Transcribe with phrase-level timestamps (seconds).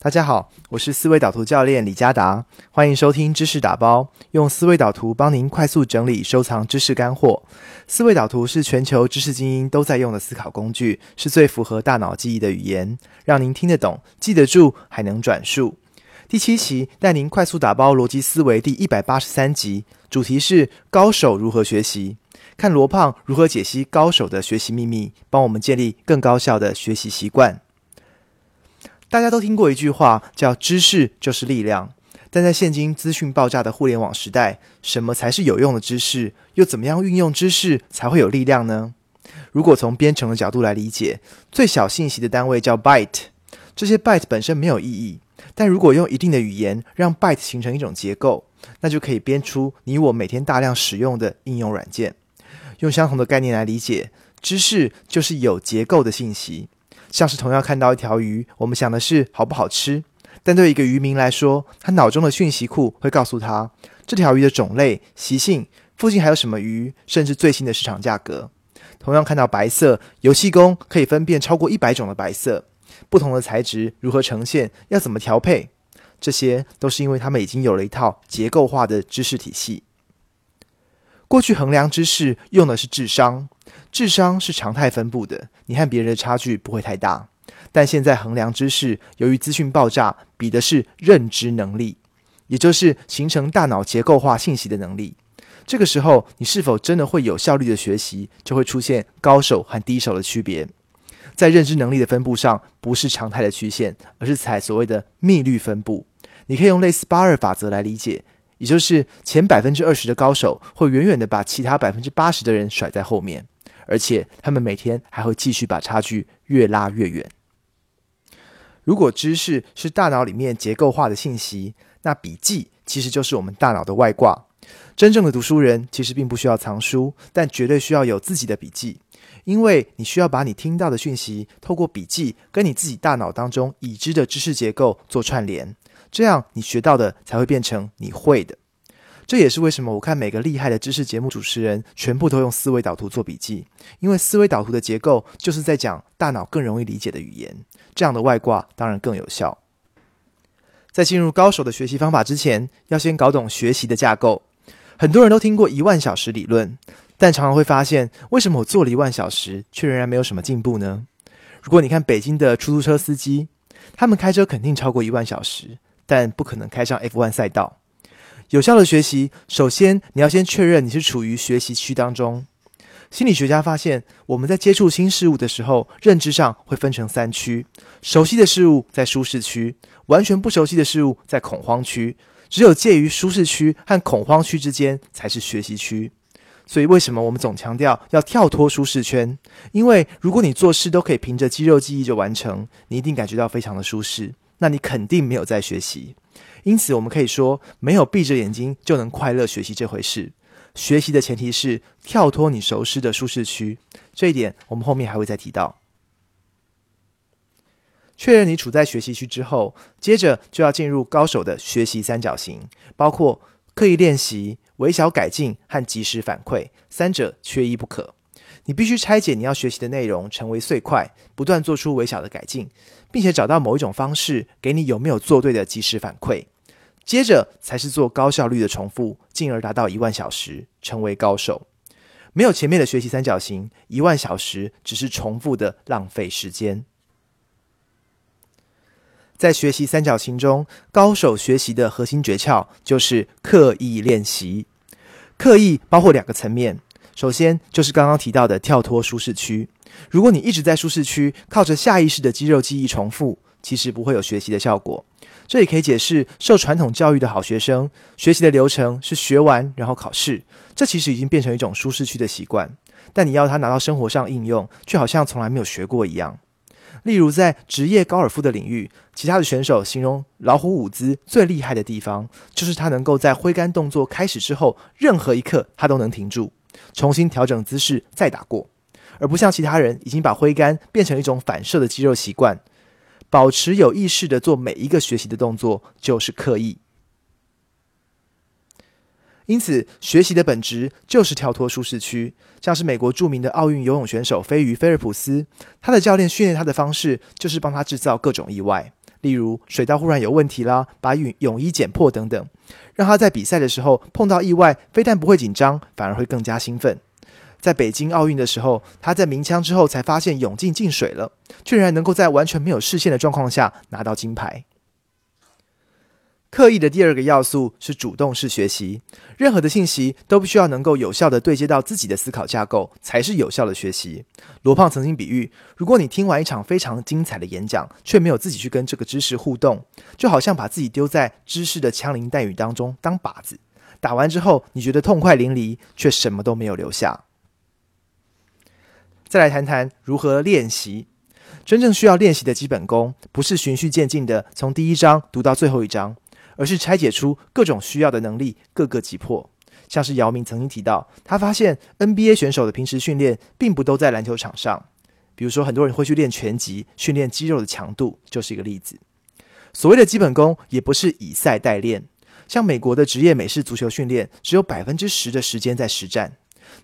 [0.00, 7.42] 大家好，我是思维导图教练李嘉达，欢迎收听知识打包，用思维导图帮您快速整理收藏知识干货。
[7.88, 15.78] 思维导图是全球知识精英都在用的思考工具，是最符合大脑记忆的语言，让您听得懂、记得住，还能转述。
[16.28, 22.18] 第七期带您快速打包逻辑思维第一百八十三集，主题是高手如何学习，
[22.56, 27.62] 看罗胖如何解析高手的学习秘密，帮我们建立更高效的学习习惯。
[29.10, 31.90] 大家都听过一句话，叫“知识就是力量”。
[32.30, 36.34] 但在现今资讯爆炸的互联网时代，什么才是有用的知识？
[36.54, 38.92] 又怎么样运用知识才会有力量呢？
[39.50, 43.28] 如果从编程的角度来理解，最小信息的单位叫 byte，
[43.74, 45.20] 这些 byte 本身没有意义。
[45.54, 48.44] 但如果用一定的语言让 byte 形成一种结构，
[48.80, 52.14] 那就可以编出你我每天大量使用的应用软件。
[52.80, 54.10] 用相同的概念来理解，
[54.42, 56.68] 知识就是有结构的信息。
[57.10, 60.04] 像是同样看到一条鱼，我们想的是好不好吃，
[60.42, 63.70] 但对一个渔民来说，他脑中的讯息库会告诉他
[64.06, 68.50] 这条鱼的种类、习性，附近还有什么鱼，甚至最新的市场价格。
[68.98, 72.66] 同样看到白色，游戏工可以分辨超过一百种的白色，
[73.08, 75.70] 不同的材质如何呈现，要怎么调配，
[76.20, 79.84] 这些都是因为他们已经有了一套结构化的知识体系。
[81.28, 83.48] 过去衡量知识用的是智商。
[83.92, 87.28] 智商是常态分布的，你和别人的差距不会太大。
[87.70, 91.98] 但现在衡量知识，由于资讯爆炸，比的是认知能力，
[92.46, 95.14] 也就是形成大脑结构化信息的能力。
[95.66, 100.66] 这个时候，你是否真的会有效率的学习，就会出现高手和低手的区别。
[101.34, 106.06] 在认知能力的分布上，不是常态的曲线，而是采所谓的密律分布。
[106.46, 108.24] 你可以用类似八二法则来理解，
[108.58, 113.46] 也就是前百分之二十的高手，会远远的把其他百分之八十的人甩在后面。
[113.86, 117.26] 而且他们每天还会继续把差距越拉越远。
[118.84, 124.46] 如果知识是大脑里面结构化的信息，那笔记其实就是我们大脑的外挂。
[124.94, 129.00] 真正的读书人其实并不需要藏书，但绝对需要有自己的笔记，
[129.44, 135.74] 因为你需要把你听到的讯息透过笔记跟你自己大脑当中已知的知识结构做串联，
[136.10, 138.56] 这样你学到的才会变成你会的。
[139.26, 143.66] 这也是为什么我看每个厉害的知识节目主持人全部都用思维导图做笔记，
[144.00, 147.54] 因为思维导图的结构就是在讲大脑更容易理解的语言，
[147.94, 149.58] 这样的外挂当然更有效。
[150.90, 154.42] 在进入高手的学习方法之前，要先搞懂学习的架构。
[154.98, 156.78] 很多人都听过一万小时理论，
[157.18, 161.06] 但常常会发现，为什么我做了一万小时，却仍然没有什么进步呢？
[161.62, 163.48] 如果你看北京的出租车司机，
[163.94, 167.80] 他们开车肯定超过一万小时，但不可能开上 F1 赛道。
[168.48, 172.46] 有效的学习，首先你要先确认你是处于学习区当中。
[173.10, 177.66] 心理学家发现，我们在接触新事物的时候，认知上会分成三区：
[178.00, 179.76] 熟悉的事物在舒适区，
[180.06, 182.16] 完全不熟悉的事物在恐慌区，
[182.48, 186.10] 只有介于舒适区和恐慌区之间才是学习区。
[186.66, 189.38] 所以，为什么我们总强调要跳脱舒适圈？
[189.72, 196.14] 因为如果你做事都可以凭着肌肉记忆就完成，你一定感觉到非常的舒适，那你肯定没有在学习。
[196.64, 200.32] 因此，我们可以说，没有闭着眼睛就能快乐学习这回事。
[200.74, 203.78] 学习的前提是跳脱你熟悉的舒适区，
[204.12, 205.80] 这一点我们后面还会再提到。
[208.16, 213.40] 确认你处在学习区之后，接着就要进入高手的学习三角形，包括
[213.74, 218.14] 刻意练习、微小改进和及时反馈，三者缺一不可。
[218.64, 222.68] 你必须拆解你要学习的内容成为碎块，不断做出微小的改进，
[223.10, 226.46] 并且找到某一种方式给你有没有做对的及时反馈。
[227.04, 231.66] 接着才是做高效率的重复，进而达到一万小时，成为高手。
[232.34, 236.84] 没有前面的学习三角形，一万小时只是重复的浪费时间。
[239.38, 244.66] 在学习三角形中，高手学习的核心诀窍就是刻意练习。
[245.38, 246.80] 刻意包括两个层面。
[247.18, 249.68] 首先就是刚刚提到的跳脱舒适区。
[250.08, 255.04] 如果你一直在舒适区，靠着下意识的肌肉记忆重复，其实不会有学习的效果。
[255.48, 260.44] 这也可以解释受传统教育的好学生学习的流程是学完然后考试，
[260.76, 262.70] 这其实已经变成一种舒适区的习惯。
[263.12, 266.38] 但你要他拿到生活上应用，却好像从来没有学过一样。
[267.02, 276.52] 例如在职业高尔夫的领域，其他的选手形容老虎伍兹最厉害的地方，就是他能够在挥杆动作开始之后，任何一刻他都能停住。
[276.92, 278.68] 重新调整姿势再打过，
[279.18, 282.58] 而不像其他人已经把挥杆变成一种反射的肌肉习惯。
[283.30, 286.78] 保持有意识的做每一个学习的动作，就是刻意。
[289.44, 292.34] 因此，学习的本质就是跳脱舒适区。
[292.60, 295.46] 像是美国著名的奥运游泳选手飞鱼菲尔普斯，
[295.80, 298.92] 他的教练训练他的方式就是帮他制造各种意外。
[299.20, 302.46] 例如水道忽然有问题啦，把泳泳衣剪破等等，
[302.94, 306.98] 让他在比赛的时候碰到意外，非但不会紧张，反而会更加兴奋。
[307.60, 311.32] 在北京奥运的时候，他在鸣枪之后才发现泳镜进水了，
[311.64, 314.64] 居然能够在完全没有视线的状况下拿到金牌。
[316.50, 319.02] 刻意的第二个要素是主动式学习，
[319.36, 324.24] 任何的信息都必须要能够有效的对接到自己的思考架构，才是有效的学习。
[324.62, 329.84] 罗胖曾经比喻，如果你听完一场非常精彩的演讲，却没有自己去跟这个知识互动，
[330.16, 333.60] 就好像把自己丢在知识的枪林弹雨当中当靶子，
[334.00, 337.24] 打完之后你觉得痛快淋漓，却什么都没有留下。
[339.28, 341.06] 再来谈谈如何练习。
[341.64, 346.16] 真正需要练习的基本功，不是循序渐进的从第一章读到最后一章，
[346.58, 349.48] 而是拆解出各种需要的能力，各个击破。
[349.88, 354.86] 像是姚明曾经提到，他发现 NBA 选手的平时训练并不都在篮球场上。
[355.34, 358.98] 比如说，很多人会去练拳击，训练肌肉的强度，就是一个例子。
[359.72, 362.04] 所谓的基本功，也不是以赛代练。
[362.48, 366.36] 像美国的职业美式足球训练，只有百分之十的时间在实战。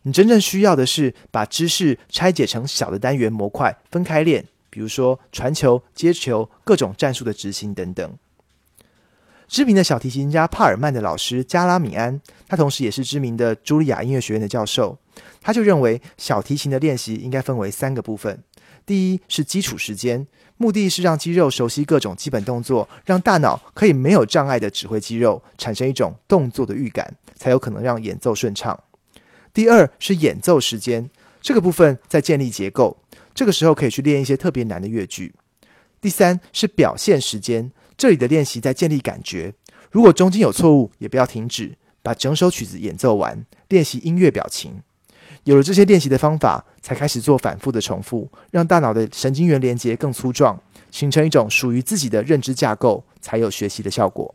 [0.03, 4.47] 你真正需要的是把知识拆解成小的单元模块，分开练。
[4.71, 8.19] 比如说传球、接球、各种战术的执行等等。
[9.46, 14.99] 知名的小提琴家帕尔曼的老师加拉米安，他同时也是知名的茱莉亚音乐学院的教授。
[15.41, 18.43] 他就认为小提琴的练习应该分为三个部分：
[18.85, 20.26] 第一是基础时间，
[20.56, 28.79] 目的是让肌肉熟悉各种基本动作，让大脑可以没有障碍的指挥肌肉，产生一种动作的预感，才有可能让演奏顺畅。
[29.52, 31.08] 第二是演奏时间，
[31.40, 32.97] 这个部分在建立结构，
[33.35, 35.35] 这个时候可以去练一些特别难的乐句。
[36.00, 39.55] 第三是表现时间，这里的练习在建立感觉，
[39.91, 44.82] 如果中间有错误，也不要停止，把整首曲子演奏完，练习音乐表情。
[45.44, 50.61] 有了这些练习的方法，才开始做反复的重复，让大脑的神经元连接更粗壮，
[50.91, 54.35] 形成一种属于自己的认知架构，才有学习的效果。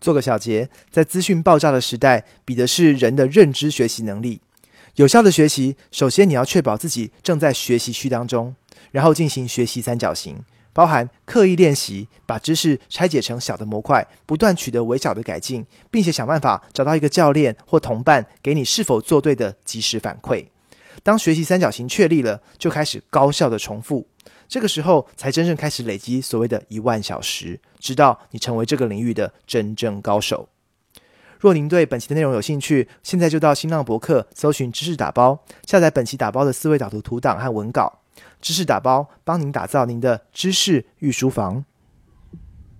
[0.00, 4.40] 做个小结，在资讯爆炸的时代，比的是人的认知学习能力。
[4.96, 8.54] 有效的学习，首先你要确保自己正在学习区当中，
[8.90, 10.42] 然后进行学习三角形，
[10.74, 20.44] 包含刻意练习，把知识拆解成小的模块，不断取得微小的改进，并且想办法找到一个教练或同伴，给你是否做对的及时反馈。
[21.02, 24.06] 当学习三角形确立了，就开始高效的重复。
[24.46, 30.48] 这个时候才真正开始累积所谓的一万小时，直到你成为这个领域的真正高手。
[31.38, 38.00] 若您对本期的内容有兴趣，现在就到新浪博客搜寻“知识打包”，下载本期打包的思维导图图档和文稿。
[38.40, 41.64] 知识打包帮您打造您的知识御书房。